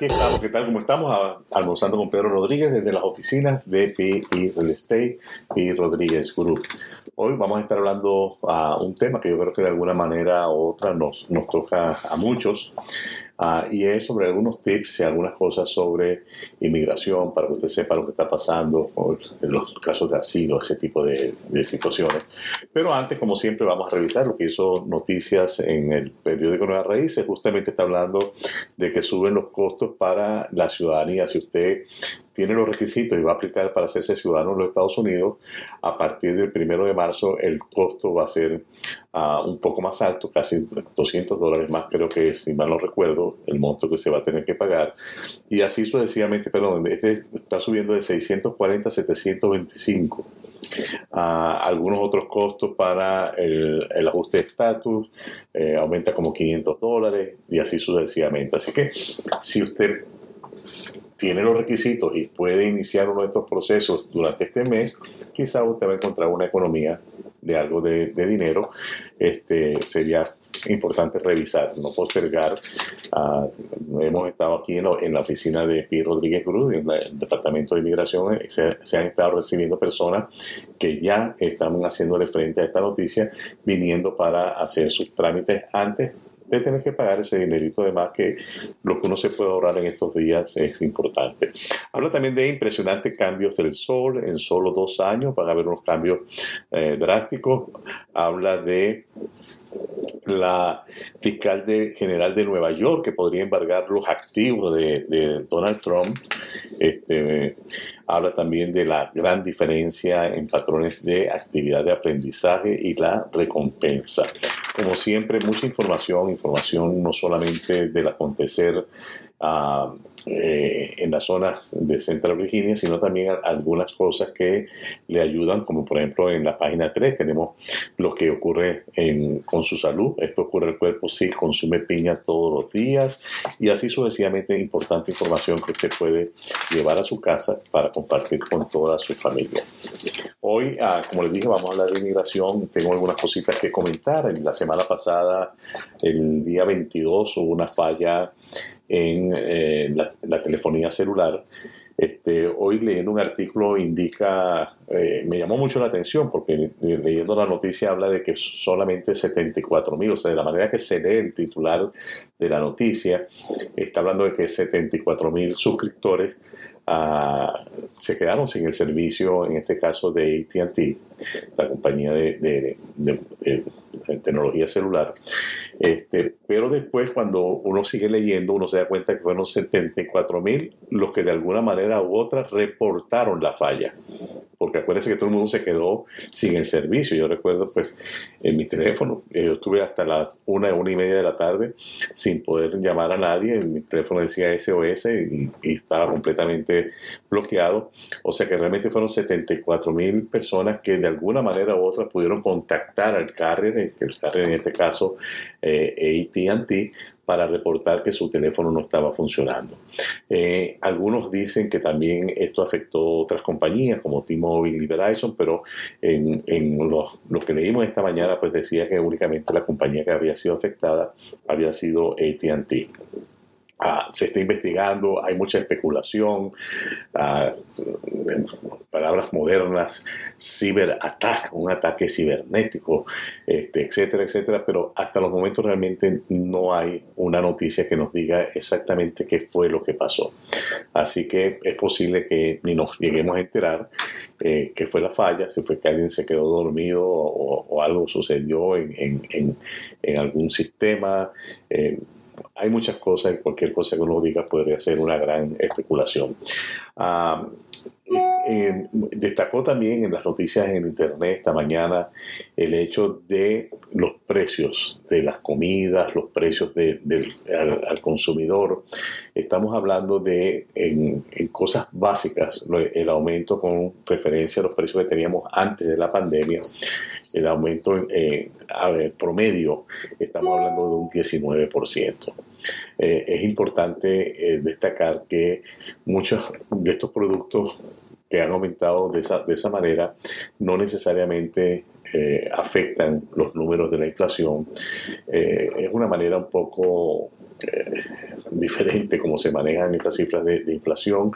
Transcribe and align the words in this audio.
aquí 0.00 0.06
estamos, 0.06 0.40
¿qué 0.40 0.48
tal? 0.48 0.64
¿Cómo 0.64 0.80
estamos? 0.80 1.14
Almorzando 1.50 1.98
con 1.98 2.08
Pedro 2.08 2.30
Rodríguez 2.30 2.72
desde 2.72 2.90
las 2.90 3.02
oficinas 3.02 3.68
de 3.68 3.88
PI 3.88 4.22
Real 4.56 4.70
Estate 4.70 5.18
y 5.54 5.74
Rodríguez 5.74 6.34
Group. 6.34 6.62
Hoy 7.16 7.36
vamos 7.36 7.58
a 7.58 7.60
estar 7.60 7.76
hablando 7.76 8.38
a 8.44 8.78
un 8.78 8.94
tema 8.94 9.20
que 9.20 9.28
yo 9.28 9.38
creo 9.38 9.52
que 9.52 9.60
de 9.60 9.68
alguna 9.68 9.92
manera 9.92 10.48
u 10.48 10.70
otra 10.70 10.94
nos, 10.94 11.30
nos 11.30 11.46
toca 11.48 11.98
a 12.02 12.16
muchos, 12.16 12.72
Ah, 13.42 13.66
y 13.70 13.84
es 13.86 14.04
sobre 14.04 14.26
algunos 14.26 14.60
tips 14.60 15.00
y 15.00 15.02
algunas 15.02 15.32
cosas 15.32 15.66
sobre 15.66 16.24
inmigración 16.60 17.32
para 17.32 17.46
que 17.46 17.54
usted 17.54 17.68
sepa 17.68 17.94
lo 17.94 18.04
que 18.04 18.10
está 18.10 18.28
pasando 18.28 18.84
en 19.40 19.50
los 19.50 19.72
casos 19.80 20.10
de 20.10 20.18
asilo, 20.18 20.60
ese 20.60 20.76
tipo 20.76 21.02
de, 21.02 21.34
situaciones. 21.64 22.22
Pero 22.70 22.92
antes, 22.92 23.18
como 23.18 23.34
siempre, 23.34 23.66
vamos 23.66 23.90
a 23.90 23.96
revisar 23.96 24.26
lo 24.26 24.36
que 24.36 24.44
hizo 24.44 24.84
Noticias 24.86 25.60
en 25.60 25.90
el 25.90 26.10
periódico 26.10 26.66
Nueva 26.66 26.82
Raíces. 26.82 27.24
Justamente 27.24 27.70
está 27.70 27.84
hablando 27.84 28.34
de 28.76 28.92
que 28.92 29.00
suben 29.00 29.32
los 29.32 29.48
costos 29.48 29.92
para 29.96 30.46
la 30.52 30.68
ciudadanía. 30.68 31.26
Si 31.26 31.38
usted 31.38 31.84
tiene 32.40 32.54
los 32.54 32.66
requisitos 32.66 33.18
y 33.18 33.22
va 33.22 33.32
a 33.32 33.34
aplicar 33.34 33.74
para 33.74 33.84
hacerse 33.84 34.16
ciudadano 34.16 34.52
en 34.52 34.58
los 34.60 34.68
Estados 34.68 34.96
Unidos, 34.96 35.36
a 35.82 35.98
partir 35.98 36.34
del 36.34 36.50
primero 36.50 36.86
de 36.86 36.94
marzo 36.94 37.38
el 37.38 37.58
costo 37.58 38.14
va 38.14 38.24
a 38.24 38.26
ser 38.26 38.64
uh, 39.12 39.46
un 39.46 39.58
poco 39.58 39.82
más 39.82 40.00
alto, 40.00 40.30
casi 40.30 40.66
200 40.96 41.38
dólares 41.38 41.70
más, 41.70 41.84
creo 41.90 42.08
que 42.08 42.30
es, 42.30 42.44
si 42.44 42.54
mal 42.54 42.70
no 42.70 42.78
recuerdo, 42.78 43.36
el 43.46 43.60
monto 43.60 43.90
que 43.90 43.98
se 43.98 44.08
va 44.08 44.18
a 44.18 44.24
tener 44.24 44.46
que 44.46 44.54
pagar. 44.54 44.90
Y 45.50 45.60
así 45.60 45.84
sucesivamente, 45.84 46.48
perdón, 46.48 46.86
este 46.86 47.12
está 47.12 47.60
subiendo 47.60 47.92
de 47.92 48.00
640 48.00 48.88
a 48.88 48.90
725. 48.90 50.24
Uh, 51.12 51.18
algunos 51.18 51.98
otros 52.00 52.24
costos 52.26 52.74
para 52.74 53.34
el, 53.36 53.86
el 53.94 54.08
ajuste 54.08 54.38
de 54.38 54.44
estatus 54.44 55.10
eh, 55.52 55.76
aumenta 55.76 56.14
como 56.14 56.32
500 56.32 56.80
dólares 56.80 57.34
y 57.50 57.58
así 57.58 57.78
sucesivamente. 57.78 58.56
Así 58.56 58.72
que 58.72 58.90
si 59.40 59.62
usted 59.62 60.04
tiene 61.20 61.42
los 61.42 61.54
requisitos 61.54 62.16
y 62.16 62.24
puede 62.28 62.66
iniciar 62.66 63.10
uno 63.10 63.20
de 63.20 63.26
estos 63.26 63.48
procesos 63.48 64.08
durante 64.10 64.44
este 64.44 64.64
mes, 64.64 64.98
quizá 65.34 65.62
usted 65.62 65.86
va 65.86 65.92
a 65.92 65.96
encontrar 65.96 66.28
una 66.28 66.46
economía 66.46 66.98
de 67.42 67.58
algo 67.58 67.82
de, 67.82 68.08
dinero. 68.14 68.70
Este, 69.18 69.82
sería 69.82 70.34
importante 70.68 71.18
revisar, 71.18 71.76
no 71.76 71.90
postergar. 71.92 72.58
Uh, 73.14 74.00
hemos 74.00 74.28
estado 74.28 74.56
aquí 74.56 74.78
en, 74.78 75.12
la 75.12 75.20
oficina 75.20 75.66
de 75.66 75.82
Pi 75.82 76.02
Rodríguez 76.02 76.42
Cruz, 76.42 76.72
en 76.72 76.90
el 76.90 77.18
Departamento 77.18 77.74
de 77.74 77.82
Inmigración, 77.82 78.34
eh, 78.34 78.48
se, 78.48 78.78
se, 78.82 78.96
han 78.96 79.06
estado 79.06 79.36
recibiendo 79.36 79.78
personas 79.78 80.24
que 80.78 81.00
ya 81.00 81.36
están 81.38 81.80
haciéndole 81.82 82.28
frente 82.28 82.62
a 82.62 82.64
esta 82.64 82.80
noticia, 82.80 83.30
viniendo 83.64 84.16
para 84.16 84.52
hacer 84.52 84.90
sus 84.90 85.14
trámites 85.14 85.64
antes 85.72 86.12
de 86.50 86.60
tener 86.60 86.82
que 86.82 86.92
pagar 86.92 87.20
ese 87.20 87.38
dinerito 87.38 87.82
de 87.82 87.92
más 87.92 88.10
que 88.10 88.36
lo 88.82 89.00
que 89.00 89.06
uno 89.06 89.16
se 89.16 89.30
puede 89.30 89.50
ahorrar 89.50 89.78
en 89.78 89.86
estos 89.86 90.14
días 90.14 90.56
es 90.56 90.82
importante. 90.82 91.52
Habla 91.92 92.10
también 92.10 92.34
de 92.34 92.48
impresionantes 92.48 93.16
cambios 93.16 93.56
del 93.56 93.72
sol 93.74 94.22
en 94.24 94.38
solo 94.38 94.72
dos 94.72 95.00
años, 95.00 95.34
van 95.34 95.48
a 95.48 95.52
haber 95.52 95.68
unos 95.68 95.82
cambios 95.82 96.20
eh, 96.70 96.96
drásticos. 96.98 97.70
Habla 98.12 98.58
de 98.58 99.06
la 100.26 100.84
fiscal 101.20 101.64
general 101.94 102.34
de 102.34 102.44
Nueva 102.44 102.72
York 102.72 103.04
que 103.04 103.12
podría 103.12 103.42
embargar 103.42 103.88
los 103.88 104.08
activos 104.08 104.74
de, 104.74 105.44
Donald 105.48 105.80
Trump. 105.80 106.16
Este, 106.78 107.56
habla 108.06 108.32
también 108.32 108.72
de 108.72 108.84
la 108.84 109.10
gran 109.14 109.42
diferencia 109.42 110.26
en 110.26 110.48
patrones 110.48 111.02
de 111.04 111.30
actividad 111.30 111.84
de 111.84 111.92
aprendizaje 111.92 112.76
y 112.78 112.94
la 112.94 113.28
recompensa. 113.32 114.26
Como 114.74 114.94
siempre, 114.94 115.38
mucha 115.44 115.66
información, 115.66 116.30
información 116.30 117.02
no 117.02 117.12
solamente 117.12 117.88
del 117.88 118.08
acontecer 118.08 118.86
uh, 119.40 119.98
eh, 120.26 120.94
en 120.98 121.10
las 121.10 121.24
zonas 121.24 121.76
de 121.78 121.98
Central 121.98 122.36
Virginia, 122.36 122.76
sino 122.76 122.98
también 122.98 123.34
algunas 123.42 123.92
cosas 123.92 124.30
que 124.30 124.66
le 125.08 125.20
ayudan, 125.20 125.64
como 125.64 125.84
por 125.84 125.98
ejemplo 125.98 126.30
en 126.30 126.44
la 126.44 126.56
página 126.56 126.92
3 126.92 127.16
tenemos 127.16 127.50
lo 127.96 128.14
que 128.14 128.30
ocurre 128.30 128.84
con 129.44 129.64
su 129.64 129.76
salud. 129.76 130.14
Esto 130.18 130.42
ocurre 130.42 130.70
el 130.70 130.78
cuerpo 130.78 131.08
si 131.08 131.30
consume 131.30 131.80
piña 131.80 132.16
todos 132.16 132.64
los 132.64 132.72
días 132.72 133.22
y 133.58 133.68
así 133.68 133.88
sucesivamente 133.88 134.58
importante 134.58 135.10
información 135.10 135.60
que 135.60 135.72
usted 135.72 135.90
puede 135.98 136.30
llevar 136.70 136.98
a 136.98 137.02
su 137.02 137.20
casa 137.20 137.58
para 137.70 137.90
compartir 137.90 138.40
con 138.40 138.68
toda 138.68 138.98
su 138.98 139.14
familia. 139.14 139.62
Hoy, 140.42 140.78
ah, 140.80 141.02
como 141.06 141.22
les 141.22 141.32
dije, 141.32 141.46
vamos 141.46 141.66
a 141.66 141.72
hablar 141.72 141.90
de 141.90 142.00
inmigración. 142.00 142.66
Tengo 142.68 142.94
algunas 142.94 143.16
cositas 143.16 143.58
que 143.58 143.70
comentar. 143.70 144.30
En 144.34 144.42
la 144.42 144.54
semana 144.54 144.84
pasada, 144.84 145.54
el 146.02 146.42
día 146.42 146.64
22, 146.64 147.36
hubo 147.36 147.52
una 147.52 147.66
falla 147.66 148.32
en 148.88 149.34
eh, 149.36 149.94
la, 149.94 150.40
telefonía 150.40 150.88
celular. 150.88 151.44
Este, 151.94 152.46
hoy 152.46 152.80
leyendo 152.80 153.10
un 153.10 153.20
artículo 153.20 153.76
indica, 153.76 154.74
eh, 154.88 155.26
me 155.28 155.38
llamó 155.38 155.58
mucho 155.58 155.78
la 155.78 155.86
atención 155.86 156.30
porque 156.30 156.70
leyendo 156.80 157.34
la 157.34 157.44
noticia 157.44 157.90
habla 157.90 158.08
de 158.08 158.22
que 158.22 158.34
solamente 158.34 159.14
74 159.14 159.98
mil, 159.98 160.12
o 160.12 160.16
sea, 160.16 160.30
de 160.30 160.38
la 160.38 160.42
manera 160.42 160.70
que 160.70 160.78
se 160.78 161.00
lee 161.00 161.18
el 161.18 161.34
titular 161.34 161.92
de 162.38 162.48
la 162.48 162.58
noticia, 162.58 163.28
está 163.76 164.00
hablando 164.00 164.24
de 164.24 164.32
que 164.32 164.48
74 164.48 165.30
mil 165.30 165.54
suscriptores 165.54 166.38
ah, 166.90 167.64
se 167.98 168.18
quedaron 168.18 168.48
sin 168.48 168.66
el 168.66 168.72
servicio, 168.72 169.46
en 169.46 169.56
este 169.56 169.78
caso 169.78 170.12
de 170.12 170.46
ATT, 170.50 170.78
la 171.56 171.68
compañía 171.68 172.12
de 172.12 172.76
tecnología 174.22 174.66
celular. 174.66 175.14
Este, 175.78 176.34
pero 176.46 176.68
después, 176.68 177.10
cuando 177.10 177.42
uno 177.42 177.84
sigue 177.84 178.08
leyendo, 178.08 178.52
uno 178.52 178.68
se 178.68 178.78
da 178.78 178.88
cuenta 178.88 179.16
que 179.16 179.22
fueron 179.22 179.46
74 179.46 180.40
mil 180.40 180.74
los 180.90 181.12
que 181.12 181.22
de 181.22 181.30
alguna 181.30 181.62
manera 181.62 182.02
u 182.02 182.16
otra 182.16 182.42
reportaron 182.44 183.42
la 183.42 183.52
falla 183.52 183.94
porque 184.60 184.76
acuérdense 184.76 185.08
que 185.08 185.16
todo 185.16 185.30
el 185.30 185.34
mundo 185.36 185.48
se 185.48 185.64
quedó 185.64 186.04
sin 186.30 186.54
el 186.54 186.66
servicio. 186.66 187.16
Yo 187.16 187.26
recuerdo, 187.26 187.72
pues, 187.72 187.96
en 188.42 188.58
mi 188.58 188.66
teléfono, 188.66 189.22
eh, 189.30 189.46
yo 189.46 189.54
estuve 189.54 189.80
hasta 189.80 190.04
las 190.04 190.38
una, 190.44 190.74
una 190.74 190.92
y 190.92 190.96
media 190.96 191.14
de 191.14 191.22
la 191.22 191.34
tarde 191.34 191.72
sin 192.12 192.42
poder 192.42 192.78
llamar 192.78 193.10
a 193.10 193.16
nadie. 193.16 193.58
Mi 193.60 193.80
teléfono 193.80 194.20
decía 194.20 194.52
SOS 194.58 195.06
y, 195.06 195.50
estaba 195.62 196.10
completamente 196.10 196.90
bloqueado. 197.30 197.90
O 198.22 198.32
sea 198.32 198.46
que 198.46 198.58
realmente 198.58 198.90
fueron 198.90 199.08
74 199.08 199.92
mil 199.92 200.24
personas 200.24 200.80
que 200.82 200.98
de 200.98 201.06
alguna 201.06 201.40
manera 201.40 201.74
u 201.74 201.82
otra 201.82 202.06
pudieron 202.06 202.42
contactar 202.42 203.14
al 203.14 203.32
carrier, 203.32 203.78
el 203.78 204.18
carrier 204.20 204.44
en 204.44 204.52
este 204.52 204.72
caso 204.72 205.16
eh, 205.62 206.28
ATT, 206.28 206.70
para 207.30 207.46
reportar 207.46 208.02
que 208.02 208.10
su 208.10 208.28
teléfono 208.28 208.72
no 208.72 208.80
estaba 208.80 209.12
funcionando. 209.12 209.76
Eh, 210.28 210.78
algunos 210.80 211.30
dicen 211.30 211.70
que 211.70 211.78
también 211.78 212.32
esto 212.36 212.60
afectó 212.60 213.18
otras 213.18 213.40
compañías 213.42 214.00
como 214.00 214.24
T-Mobile 214.24 214.82
y 214.82 214.86
Verizon, 214.88 215.36
pero 215.36 215.62
en, 216.02 216.76
lo, 216.76 217.20
que 217.46 217.54
leímos 217.54 217.84
esta 217.84 218.02
mañana 218.02 218.40
pues 218.40 218.52
decía 218.52 218.88
que 218.88 218.98
únicamente 218.98 219.54
la 219.54 219.64
compañía 219.64 220.04
que 220.04 220.10
había 220.10 220.34
sido 220.34 220.56
afectada 220.56 221.14
había 221.46 221.72
sido 221.72 222.14
ATT. 222.14 222.72
Ah, 223.82 224.10
se 224.12 224.26
está 224.26 224.40
investigando, 224.40 225.24
hay 225.24 225.34
mucha 225.34 225.56
especulación, 225.56 226.52
ah, 227.14 227.50
palabras 228.90 229.32
modernas, 229.32 230.04
ciberataque, 230.38 231.48
un 231.52 231.70
ataque 231.70 232.06
cibernético, 232.06 233.06
este, 233.46 233.86
etcétera, 233.86 234.24
etcétera, 234.24 234.64
pero 234.66 234.92
hasta 234.94 235.18
los 235.18 235.30
momentos 235.30 235.64
realmente 235.64 236.20
no 236.28 236.74
hay 236.74 237.02
una 237.16 237.40
noticia 237.40 237.88
que 237.88 237.96
nos 237.96 238.12
diga 238.12 238.48
exactamente 238.54 239.26
qué 239.26 239.40
fue 239.40 239.70
lo 239.70 239.82
que 239.82 239.94
pasó. 239.94 240.34
Así 240.92 241.26
que 241.26 241.58
es 241.62 241.74
posible 241.76 242.26
que 242.26 242.60
ni 242.64 242.74
nos 242.74 242.98
lleguemos 242.98 243.36
a 243.36 243.40
enterar 243.40 243.88
eh, 244.40 244.72
qué 244.74 244.86
fue 244.88 245.00
la 245.00 245.08
falla, 245.10 245.48
si 245.48 245.62
fue 245.62 245.78
que 245.78 245.88
alguien 245.88 246.10
se 246.10 246.26
quedó 246.26 246.44
dormido 246.44 247.06
o, 247.06 247.80
algo 247.80 248.06
sucedió 248.06 248.76
en, 248.76 249.26
en, 249.30 250.18
algún 250.18 250.50
sistema. 250.50 251.30
Eh, 251.70 251.98
hay 252.54 252.70
muchas 252.70 252.96
cosas, 252.96 253.38
cualquier 253.42 253.72
cosa 253.72 253.96
que 253.96 254.02
uno 254.02 254.20
diga 254.20 254.44
podría 254.46 254.78
ser 254.78 254.98
una 254.98 255.16
gran 255.16 255.56
especulación. 255.58 256.36
Ah, 256.96 257.46
eh, 258.12 258.88
destacó 258.92 259.62
también 259.62 260.04
en 260.04 260.10
las 260.10 260.24
noticias 260.24 260.68
en 260.68 260.84
internet 260.84 261.38
esta 261.38 261.52
mañana 261.52 262.08
el 262.56 262.74
hecho 262.74 263.22
de 263.28 263.70
los 263.94 264.14
precios 264.26 265.00
de 265.08 265.22
las 265.22 265.38
comidas, 265.38 266.12
los 266.16 266.30
precios 266.30 266.74
de, 266.74 267.00
al, 267.56 268.00
consumidor. 268.00 268.84
Estamos 269.32 269.74
hablando 269.74 270.18
de 270.18 270.66
en, 270.74 271.24
cosas 271.52 271.86
básicas, 271.92 272.64
el 272.94 273.08
aumento 273.08 273.60
con 273.60 273.92
referencia 274.04 274.60
a 274.60 274.64
los 274.64 274.74
precios 274.74 275.04
que 275.04 275.08
teníamos 275.08 275.44
antes 275.52 275.86
de 275.86 275.96
la 275.96 276.10
pandemia, 276.10 276.62
el 277.34 277.46
aumento 277.46 278.06
eh, 278.08 278.50
promedio, 279.18 279.86
estamos 280.18 280.58
hablando 280.58 280.88
de 280.88 280.94
un 280.96 281.08
19%. 281.08 282.32
Eh, 282.98 283.24
es 283.26 283.42
importante 283.42 284.54
eh, 284.54 284.60
destacar 284.60 285.24
que 285.28 285.62
muchos 286.04 286.52
de 286.70 286.90
estos 286.90 287.10
productos 287.10 287.78
que 288.28 288.40
han 288.40 288.52
aumentado 288.52 289.08
de 289.08 289.20
esa, 289.20 289.40
de 289.40 289.54
esa 289.54 289.70
manera 289.70 290.14
no 290.58 290.76
necesariamente 290.76 291.84
afectan 292.52 293.22
los 293.36 293.54
números 293.54 293.88
de 293.88 293.98
la 293.98 294.06
inflación. 294.06 294.66
es 295.28 295.88
una 295.92 296.08
manera 296.08 296.38
un 296.38 296.50
poco 296.50 297.30
diferente 298.50 299.18
cómo 299.18 299.38
se 299.38 299.52
manejan 299.52 299.94
estas 299.94 300.16
cifras 300.16 300.44
de, 300.44 300.64
inflación. 300.72 301.32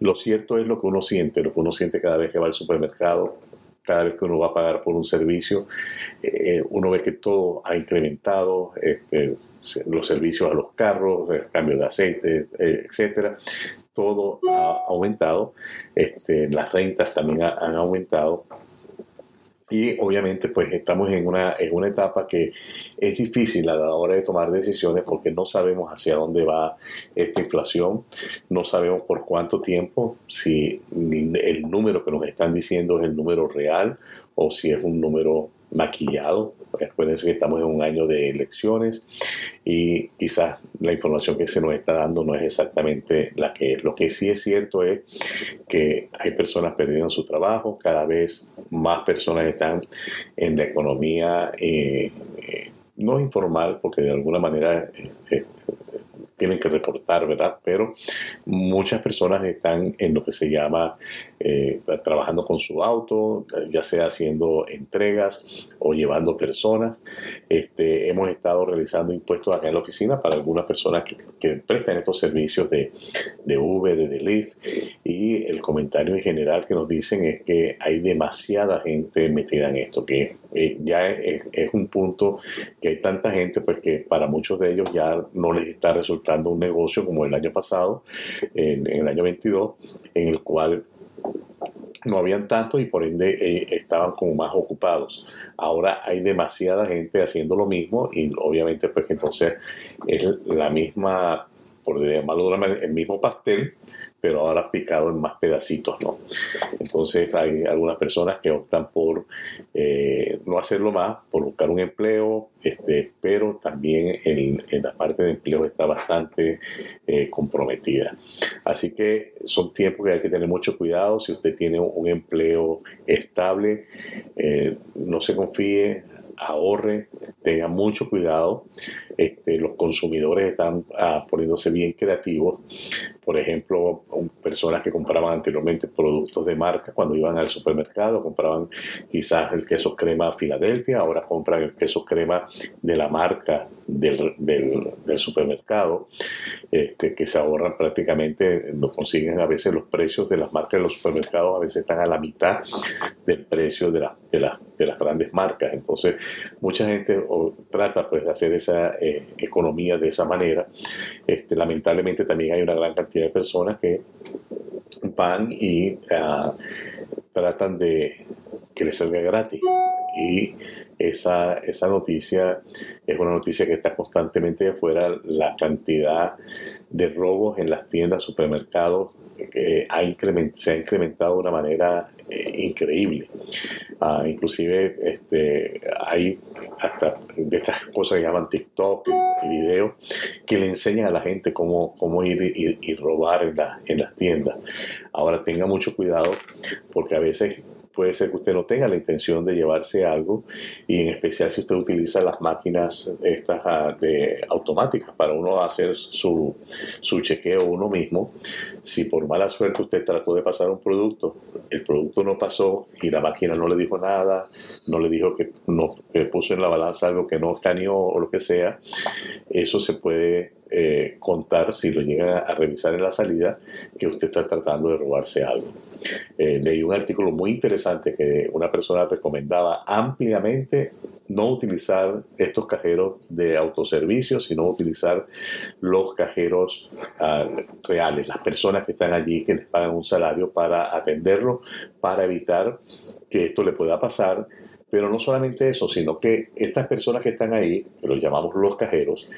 Lo 0.00 0.14
cierto 0.14 0.58
es 0.58 0.66
lo 0.66 0.80
que 0.80 0.86
uno 0.86 1.02
siente, 1.02 1.42
lo 1.42 1.52
que 1.52 1.60
uno 1.60 1.72
siente 1.72 2.00
cada 2.00 2.16
vez 2.16 2.32
que 2.32 2.38
va 2.38 2.46
al 2.46 2.52
supermercado, 2.52 3.38
cada 3.88 4.04
vez 4.04 4.18
que 4.18 4.24
uno 4.26 4.38
va 4.38 4.48
a 4.48 4.54
pagar 4.54 4.82
por 4.82 4.94
un 4.94 5.04
servicio, 5.04 5.66
eh, 6.22 6.62
uno 6.68 6.90
ve 6.90 7.00
que 7.00 7.12
todo 7.12 7.62
ha 7.64 7.74
incrementado, 7.74 8.72
este, 8.82 9.34
los 9.86 10.06
servicios 10.06 10.50
a 10.50 10.54
los 10.54 10.72
carros, 10.74 11.30
el 11.30 11.50
cambio 11.50 11.78
de 11.78 11.86
aceite, 11.86 12.48
eh, 12.58 12.84
etcétera, 12.84 13.38
todo 13.94 14.40
ha 14.50 14.84
aumentado, 14.88 15.54
este, 15.94 16.50
las 16.50 16.70
rentas 16.70 17.14
también 17.14 17.42
han 17.42 17.76
aumentado 17.76 18.44
y 19.70 19.98
obviamente 20.00 20.48
pues 20.48 20.72
estamos 20.72 21.10
en 21.10 21.26
una, 21.26 21.54
en 21.58 21.74
una 21.74 21.88
etapa 21.88 22.26
que 22.26 22.52
es 22.96 23.18
difícil 23.18 23.68
a 23.68 23.76
la 23.76 23.92
hora 23.94 24.14
de 24.14 24.22
tomar 24.22 24.50
decisiones 24.50 25.04
porque 25.04 25.30
no 25.30 25.44
sabemos 25.44 25.92
hacia 25.92 26.16
dónde 26.16 26.44
va 26.44 26.76
esta 27.14 27.40
inflación, 27.40 28.04
no 28.48 28.64
sabemos 28.64 29.02
por 29.02 29.24
cuánto 29.24 29.60
tiempo, 29.60 30.16
si 30.26 30.80
el 30.92 31.62
número 31.62 32.04
que 32.04 32.10
nos 32.10 32.26
están 32.26 32.54
diciendo 32.54 32.98
es 32.98 33.04
el 33.04 33.16
número 33.16 33.48
real 33.48 33.98
o 34.34 34.50
si 34.50 34.70
es 34.70 34.82
un 34.82 35.00
número 35.00 35.50
maquillado. 35.70 36.54
Recuerden 36.78 37.16
que 37.16 37.30
estamos 37.30 37.60
en 37.60 37.66
un 37.66 37.82
año 37.82 38.06
de 38.06 38.30
elecciones 38.30 39.06
y 39.64 40.08
quizás 40.18 40.58
la 40.80 40.92
información 40.92 41.36
que 41.36 41.46
se 41.46 41.60
nos 41.60 41.74
está 41.74 41.92
dando 41.92 42.24
no 42.24 42.34
es 42.34 42.42
exactamente 42.42 43.32
la 43.36 43.52
que 43.52 43.74
es. 43.74 43.84
Lo 43.84 43.94
que 43.94 44.08
sí 44.08 44.28
es 44.28 44.42
cierto 44.42 44.82
es 44.82 45.00
que 45.68 46.08
hay 46.18 46.32
personas 46.32 46.74
perdiendo 46.74 47.10
su 47.10 47.24
trabajo, 47.24 47.78
cada 47.78 48.06
vez 48.06 48.48
más 48.70 49.00
personas 49.00 49.46
están 49.46 49.86
en 50.36 50.56
la 50.56 50.64
economía 50.64 51.52
eh, 51.58 52.10
eh, 52.38 52.70
no 52.96 53.20
informal, 53.20 53.78
porque 53.80 54.02
de 54.02 54.10
alguna 54.10 54.38
manera 54.38 54.90
eh, 55.30 55.44
tienen 56.38 56.58
que 56.58 56.68
reportar, 56.68 57.26
¿verdad? 57.26 57.56
Pero 57.62 57.92
muchas 58.46 59.02
personas 59.02 59.44
están 59.44 59.94
en 59.98 60.14
lo 60.14 60.24
que 60.24 60.32
se 60.32 60.50
llama 60.50 60.96
eh, 61.38 61.80
trabajando 62.02 62.44
con 62.44 62.58
su 62.60 62.82
auto, 62.82 63.44
ya 63.70 63.82
sea 63.82 64.06
haciendo 64.06 64.66
entregas 64.68 65.68
o 65.78 65.92
llevando 65.92 66.36
personas. 66.36 67.04
Este, 67.48 68.08
hemos 68.08 68.28
estado 68.30 68.64
realizando 68.64 69.12
impuestos 69.12 69.54
acá 69.54 69.68
en 69.68 69.74
la 69.74 69.80
oficina 69.80 70.22
para 70.22 70.36
algunas 70.36 70.64
personas 70.64 71.04
que, 71.04 71.18
prestan 71.66 71.96
estos 71.96 72.18
servicios 72.18 72.70
de, 72.70 72.92
Uber, 73.58 74.08
de 74.08 74.20
Lyft, 74.20 74.56
y 75.04 75.44
el 75.44 75.60
comentario 75.60 76.14
en 76.14 76.20
general 76.20 76.66
que 76.66 76.74
nos 76.74 76.86
dicen 76.86 77.24
es 77.24 77.42
que 77.42 77.76
hay 77.80 78.00
demasiada 78.00 78.80
gente 78.80 79.28
metida 79.28 79.68
en 79.68 79.76
esto, 79.76 80.06
que 80.06 80.36
eh, 80.52 80.78
ya 80.82 81.06
es, 81.08 81.44
un 81.72 81.88
punto 81.88 82.38
que 82.80 82.88
hay 82.88 83.02
tanta 83.02 83.30
gente, 83.30 83.60
pues 83.60 83.80
que 83.80 83.98
para 83.98 84.26
muchos 84.26 84.58
de 84.58 84.72
ellos 84.72 84.90
ya 84.92 85.22
no 85.34 85.52
les 85.52 85.66
está 85.68 85.92
resultando 85.92 86.50
un 86.50 86.60
negocio 86.60 87.04
como 87.04 87.24
el 87.24 87.34
año 87.34 87.52
pasado, 87.52 88.02
en, 88.54 88.86
el 88.86 89.06
año 89.06 89.22
22, 89.22 89.74
en 90.14 90.28
el 90.28 90.42
cual 90.42 90.84
no 92.04 92.18
habían 92.18 92.48
tanto 92.48 92.78
y 92.78 92.86
por 92.86 93.04
ende 93.04 93.30
eh, 93.30 93.66
estaban 93.72 94.12
como 94.12 94.34
más 94.34 94.52
ocupados. 94.54 95.26
Ahora 95.56 96.00
hay 96.04 96.20
demasiada 96.20 96.86
gente 96.86 97.22
haciendo 97.22 97.56
lo 97.56 97.66
mismo 97.66 98.08
y 98.12 98.30
obviamente 98.38 98.88
pues 98.88 99.10
entonces 99.10 99.54
es 100.06 100.38
la 100.46 100.70
misma, 100.70 101.48
por 101.88 102.06
llamarlo 102.06 102.54
el 102.66 102.92
mismo 102.92 103.18
pastel, 103.18 103.72
pero 104.20 104.40
ahora 104.40 104.70
picado 104.70 105.08
en 105.08 105.18
más 105.18 105.38
pedacitos, 105.40 105.96
¿no? 106.02 106.18
Entonces 106.78 107.34
hay 107.34 107.64
algunas 107.64 107.96
personas 107.96 108.40
que 108.42 108.50
optan 108.50 108.90
por 108.90 109.24
eh, 109.72 110.38
no 110.44 110.58
hacerlo 110.58 110.92
más, 110.92 111.16
por 111.30 111.44
buscar 111.44 111.70
un 111.70 111.80
empleo, 111.80 112.50
este, 112.62 113.10
pero 113.22 113.58
también 113.58 114.20
en, 114.22 114.82
la 114.82 114.92
parte 114.92 115.22
de 115.22 115.30
empleo 115.30 115.64
está 115.64 115.86
bastante 115.86 116.60
eh, 117.06 117.30
comprometida. 117.30 118.18
Así 118.64 118.94
que 118.94 119.36
son 119.46 119.72
tiempos 119.72 120.04
que 120.04 120.12
hay 120.12 120.20
que 120.20 120.28
tener 120.28 120.46
mucho 120.46 120.76
cuidado. 120.76 121.18
Si 121.18 121.32
usted 121.32 121.56
tiene 121.56 121.80
un 121.80 122.06
empleo 122.06 122.76
estable, 123.06 123.84
eh, 124.36 124.76
no 124.94 125.22
se 125.22 125.34
confíe, 125.34 126.04
ahorre, 126.38 127.08
tenga 127.42 127.68
mucho 127.68 128.08
cuidado. 128.08 128.64
Este, 129.16 129.58
los 129.58 129.74
consumidores 129.76 130.50
están 130.50 130.84
ah, 130.96 131.26
poniéndose 131.28 131.70
bien 131.70 131.92
creativos. 131.92 132.60
Por 133.28 133.38
ejemplo, 133.38 134.04
personas 134.42 134.82
que 134.82 134.90
compraban 134.90 135.34
anteriormente 135.34 135.86
productos 135.86 136.46
de 136.46 136.56
marca 136.56 136.92
cuando 136.94 137.14
iban 137.14 137.36
al 137.36 137.46
supermercado, 137.46 138.22
compraban 138.22 138.68
quizás 139.10 139.52
el 139.52 139.66
queso 139.66 139.94
crema 139.94 140.32
Filadelfia, 140.32 141.00
ahora 141.00 141.26
compran 141.26 141.62
el 141.62 141.74
queso 141.74 142.06
crema 142.06 142.48
de 142.80 142.96
la 142.96 143.08
marca 143.08 143.68
del, 143.86 145.18
supermercado, 145.18 146.08
este, 146.70 147.14
que 147.14 147.26
se 147.26 147.38
ahorran 147.38 147.76
prácticamente, 147.76 148.72
lo 148.72 148.92
consiguen 148.92 149.40
a 149.40 149.46
veces 149.46 149.74
los 149.74 149.84
precios 149.84 150.28
de 150.28 150.36
las 150.36 150.52
marcas 150.52 150.78
de 150.78 150.82
los 150.84 150.94
supermercados, 150.94 151.56
a 151.56 151.58
veces 151.58 151.76
están 151.82 152.00
a 152.00 152.06
la 152.06 152.18
mitad 152.18 152.60
del 153.26 153.44
precio 153.44 153.90
de 153.90 154.00
las 154.40 154.98
grandes 154.98 155.32
marcas. 155.32 155.72
Entonces, 155.72 156.16
mucha 156.60 156.86
gente 156.86 157.24
trata 157.70 158.08
pues, 158.08 158.24
de 158.24 158.30
hacer 158.30 158.52
esa 158.52 158.94
eh, 159.00 159.26
economía 159.38 159.96
de 159.96 160.08
esa 160.08 160.24
manera. 160.24 160.68
Este, 161.26 161.56
lamentablemente 161.56 162.24
también 162.24 162.54
hay 162.54 162.62
una 162.62 162.74
gran 162.74 162.94
cantidad 162.94 163.17
de 163.22 163.30
personas 163.30 163.80
que 163.80 164.02
van 165.02 165.48
y 165.50 165.98
ah, 166.10 166.54
tratan 167.32 167.78
de 167.78 168.26
que 168.74 168.84
les 168.84 168.96
salga 168.96 169.20
gratis. 169.20 169.60
Y 170.16 170.54
esa, 170.98 171.54
esa 171.54 171.88
noticia 171.88 172.62
es 173.06 173.18
una 173.18 173.30
noticia 173.30 173.66
que 173.66 173.74
está 173.74 173.94
constantemente 173.94 174.68
afuera. 174.68 175.20
La 175.24 175.54
cantidad 175.56 176.36
de 176.90 177.08
robos 177.10 177.58
en 177.58 177.70
las 177.70 177.88
tiendas, 177.88 178.22
supermercados, 178.22 179.10
que 179.46 179.86
ha 179.88 180.02
se 180.54 180.70
ha 180.70 180.76
incrementado 180.76 181.34
de 181.34 181.40
una 181.40 181.50
manera 181.50 182.10
eh, 182.28 182.52
increíble. 182.58 183.28
Ah, 184.00 184.22
inclusive 184.26 184.96
este, 185.02 185.80
hay 186.06 186.38
hasta 186.80 187.18
de 187.36 187.56
estas 187.56 187.86
cosas 187.86 188.18
que 188.18 188.24
llaman 188.24 188.48
TikTok 188.48 189.08
y, 189.08 189.48
videos 189.48 189.92
que 190.46 190.58
le 190.58 190.66
enseñan 190.66 191.06
a 191.06 191.10
la 191.10 191.20
gente 191.20 191.52
cómo, 191.52 191.96
cómo 191.96 192.22
ir 192.24 192.38
y, 192.54 192.94
robar 192.96 193.44
en, 193.44 193.56
en 193.86 193.98
las 193.98 194.14
tiendas. 194.14 194.56
Ahora 195.12 195.42
tenga 195.42 195.66
mucho 195.66 195.96
cuidado 195.96 196.32
porque 196.92 197.16
a 197.16 197.20
veces 197.20 197.62
puede 197.98 198.12
ser 198.12 198.30
que 198.30 198.36
usted 198.36 198.54
no 198.54 198.64
tenga 198.64 198.86
la 198.86 198.94
intención 198.94 199.44
de 199.44 199.56
llevarse 199.56 200.06
algo 200.06 200.44
y 200.86 201.00
en 201.00 201.08
especial 201.08 201.50
si 201.50 201.62
usted 201.62 201.74
utiliza 201.74 202.22
las 202.22 202.40
máquinas 202.40 203.18
estas 203.24 203.60
ah, 203.64 203.96
de 204.00 204.40
automáticas 204.48 205.10
para 205.16 205.32
uno 205.32 205.64
hacer 205.64 205.96
su, 205.96 206.54
su 207.00 207.20
chequeo 207.20 207.64
uno 207.64 207.88
mismo. 207.88 208.34
Si 208.82 209.06
por 209.06 209.26
mala 209.26 209.48
suerte 209.48 209.82
usted 209.82 210.04
trató 210.04 210.32
de 210.32 210.42
pasar 210.42 210.70
un 210.70 210.78
producto, 210.78 211.38
el 211.70 211.82
producto 211.82 212.22
no 212.22 212.38
pasó 212.38 212.86
y 213.02 213.10
la 213.10 213.20
máquina 213.20 213.56
no 213.56 213.66
le 213.66 213.74
dijo 213.74 213.98
nada, 213.98 214.48
no 214.86 215.00
le 215.00 215.08
dijo 215.08 215.34
que, 215.34 215.50
no, 215.66 215.88
que 216.12 216.24
puso 216.26 216.54
en 216.54 216.60
la 216.60 216.68
balanza 216.68 217.08
algo 217.08 217.26
que 217.26 217.40
no 217.40 217.52
escaneó 217.52 217.96
o 217.96 218.20
lo 218.20 218.30
que 218.30 218.38
sea, 218.38 218.78
eso 219.50 219.80
se 219.80 219.94
puede 219.94 220.52
eh, 220.70 221.16
contar, 221.18 221.74
si 221.74 221.90
lo 221.90 222.02
llegan 222.02 222.28
a, 222.28 222.54
revisar 222.54 222.94
en 222.94 223.02
la 223.02 223.10
salida, 223.10 223.58
que 223.98 224.06
usted 224.06 224.28
está 224.28 224.46
tratando 224.46 224.90
de 224.90 224.98
robarse 224.98 225.42
algo. 225.42 225.68
Eh, 226.36 226.60
leí 226.62 226.82
un 226.82 226.94
artículo 226.94 227.30
muy 227.30 227.52
interesante 227.52 228.14
que 228.14 228.48
una 228.52 228.70
persona 228.70 229.06
recomendaba 229.06 229.82
ampliamente 229.86 230.90
no 231.28 231.50
utilizar 231.50 232.22
estos 232.36 232.66
cajeros 232.66 233.34
de 233.34 233.56
autoservicio, 233.56 234.38
sino 234.40 234.68
utilizar 234.68 235.26
los 235.80 236.14
cajeros 236.14 236.90
ah, 237.18 237.48
reales, 237.84 238.28
las 238.28 238.40
personas 238.40 238.84
que 238.84 238.92
están 238.92 239.12
allí 239.12 239.44
que 239.44 239.54
les 239.54 239.66
pagan 239.66 239.94
un 239.94 240.04
salario 240.04 240.50
para 240.50 240.94
atenderlo, 240.96 241.62
para 242.00 242.24
evitar 242.24 242.78
que 243.30 243.46
esto 243.46 243.62
le 243.62 243.72
pueda 243.72 243.98
pasar 243.98 244.46
pero 244.90 245.10
no 245.10 245.18
solamente 245.18 245.68
eso, 245.68 245.88
sino 245.88 246.18
que 246.18 246.50
estas 246.56 246.86
personas 246.86 247.22
que 247.22 247.30
están 247.30 247.52
ahí, 247.52 247.84
que 248.00 248.06
los 248.06 248.22
llamamos 248.22 248.54
los 248.54 248.76
cajeros, 248.76 249.30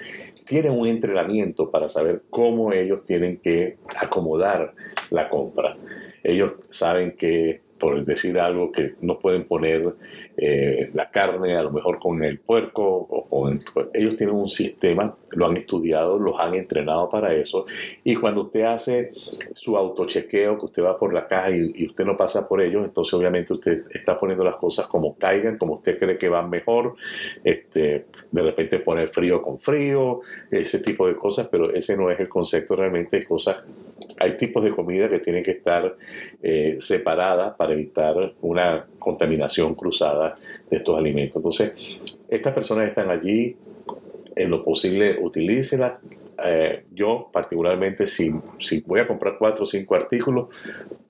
tienen 0.47 0.73
un 0.73 0.88
entrenamiento 0.88 1.71
para 1.71 1.88
saber 1.88 2.23
cómo 2.30 2.73
ellos 2.73 3.04
tienen 3.04 3.38
que 3.38 3.78
acomodar 3.99 4.75
la 5.11 5.28
compra. 5.28 5.76
Ellos 6.23 6.54
saben 6.69 7.16
que 7.16 7.62
por 7.80 8.04
decir 8.04 8.38
algo, 8.38 8.70
que 8.70 8.94
no 9.00 9.18
pueden 9.18 9.44
poner 9.44 9.94
eh, 10.37 10.90
la 10.92 11.10
carne 11.10 11.56
a 11.56 11.62
lo 11.62 11.72
mejor 11.72 11.99
con 11.99 12.22
el 12.22 12.38
puerco. 12.38 13.26
O, 13.30 13.50
ellos 13.94 14.16
tienen 14.16 14.37
un 14.37 14.49
sistema, 14.49 15.16
lo 15.30 15.46
han 15.46 15.56
estudiado, 15.56 16.18
los 16.18 16.38
han 16.38 16.54
entrenado 16.54 17.08
para 17.08 17.34
eso. 17.34 17.64
Y 18.04 18.14
cuando 18.14 18.42
usted 18.42 18.62
hace 18.62 19.10
su 19.54 19.76
autochequeo, 19.76 20.58
que 20.58 20.66
usted 20.66 20.82
va 20.84 20.96
por 20.96 21.12
la 21.12 21.26
caja 21.26 21.50
y, 21.50 21.87
usted 21.87 22.04
no 22.04 22.16
pasa 22.16 22.46
por 22.46 22.60
ellos, 22.60 22.84
entonces 22.84 23.14
obviamente 23.14 23.54
usted 23.54 23.84
está 23.90 24.16
poniendo 24.16 24.44
las 24.44 24.56
cosas 24.56 24.87
como 24.87 25.16
caigan, 25.16 25.56
como 25.56 25.75
usted 25.75 25.99
cree 25.99 26.16
que 26.16 26.28
van 26.28 26.50
mejor. 26.50 26.94
Este, 27.42 28.06
de 28.30 28.42
repente 28.42 28.78
poner 28.80 29.08
frío 29.08 29.40
con 29.40 29.58
frío, 29.58 30.20
ese 30.50 30.80
tipo 30.80 31.08
de 31.08 31.16
cosas, 31.16 31.49
pero 31.50 31.72
ese 31.72 31.96
no 31.96 32.10
es 32.10 32.20
el 32.20 32.28
concepto 32.28 32.76
realmente, 32.76 33.20
de 33.20 33.25
cosas 33.25 33.64
hay 34.19 34.37
tipos 34.37 34.62
de 34.62 34.71
comida 34.71 35.09
que 35.09 35.19
tienen 35.19 35.42
que 35.42 35.52
estar 35.52 35.97
eh, 36.42 36.76
separadas 36.78 37.54
para 37.54 37.73
evitar 37.73 38.35
una 38.42 38.87
contaminación 38.99 39.75
cruzada 39.75 40.37
de 40.69 40.76
estos 40.76 40.99
alimentos. 40.99 41.37
Entonces, 41.37 42.00
estas 42.28 42.54
personas 42.54 42.88
están 42.88 43.11
allí, 43.11 43.57
en 44.37 44.50
lo 44.50 44.62
posible, 44.62 45.19
utilícelas, 45.21 45.99
eh, 46.44 46.85
yo 46.92 47.28
particularmente 47.32 48.06
si, 48.06 48.32
si 48.59 48.80
voy 48.82 49.00
a 49.00 49.06
comprar 49.06 49.37
cuatro 49.38 49.64
o 49.64 49.66
cinco 49.66 49.94
artículos, 49.94 50.49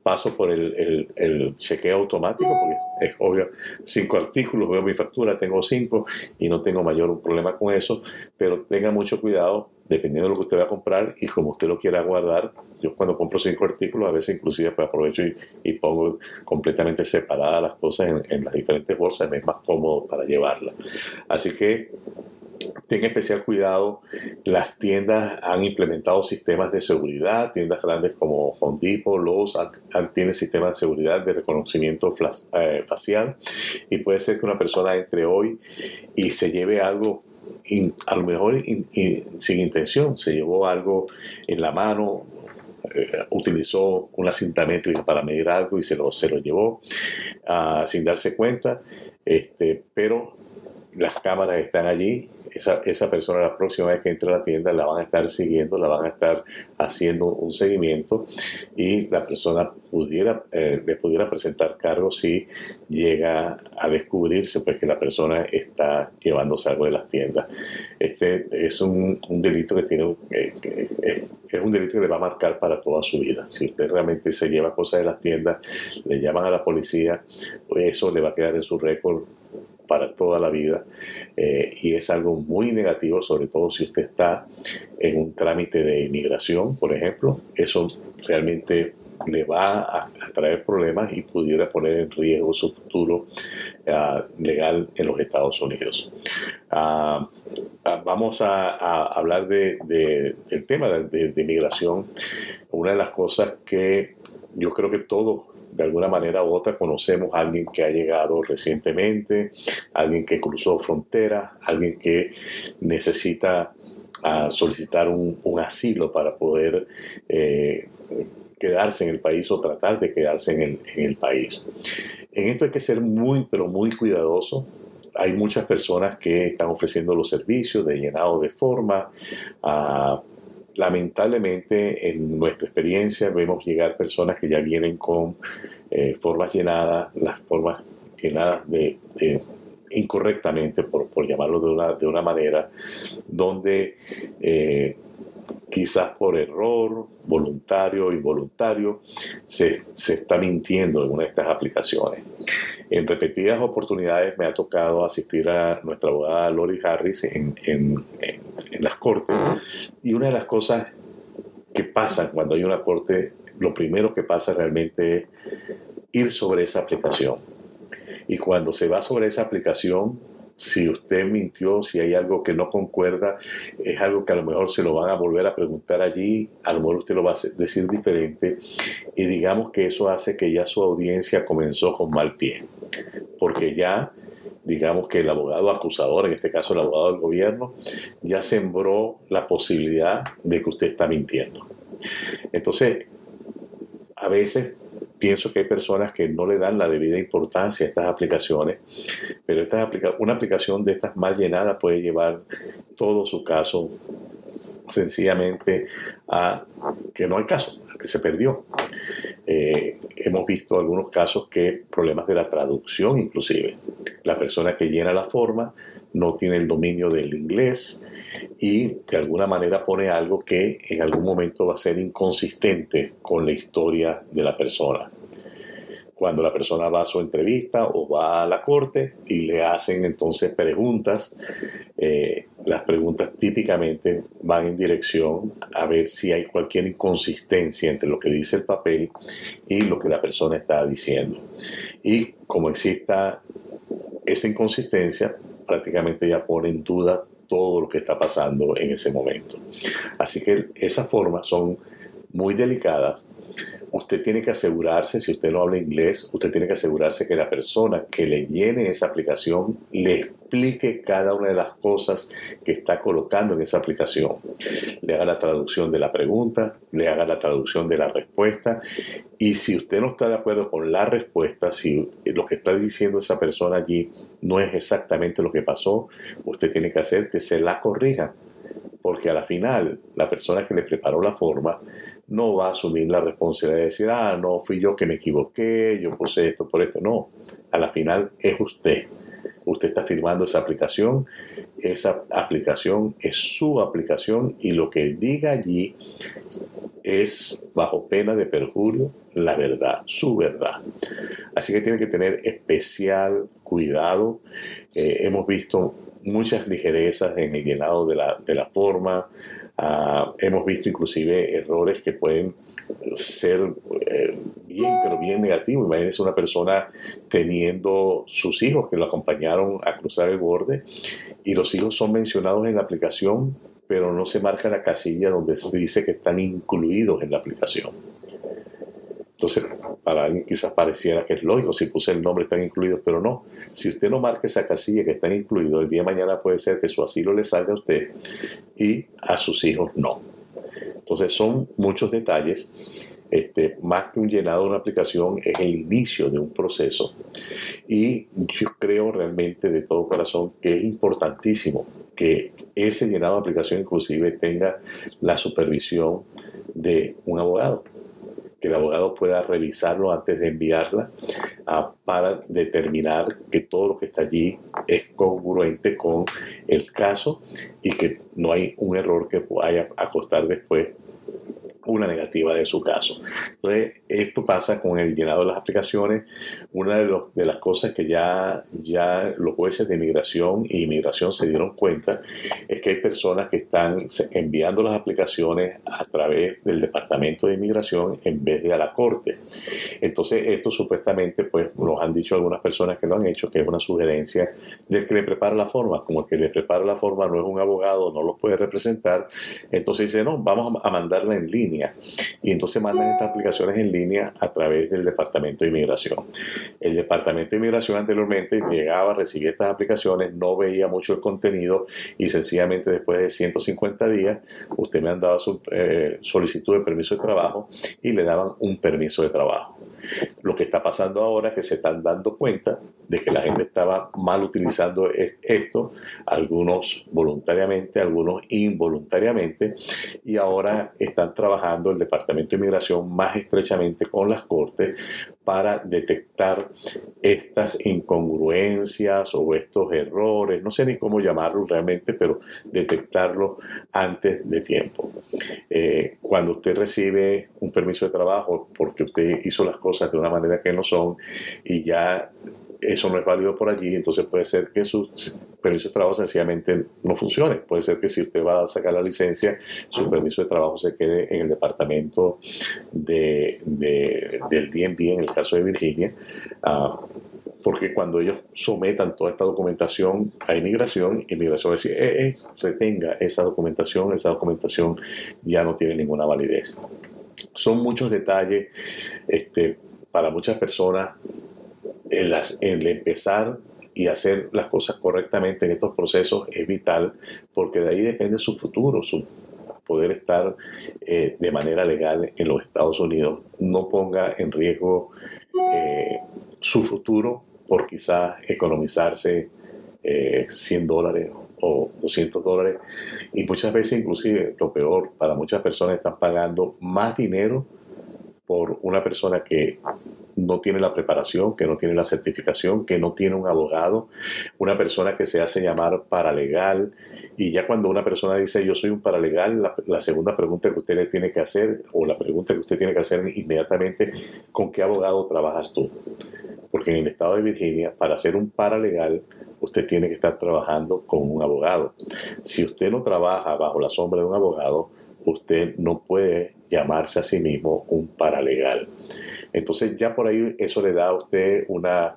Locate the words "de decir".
283.79-284.11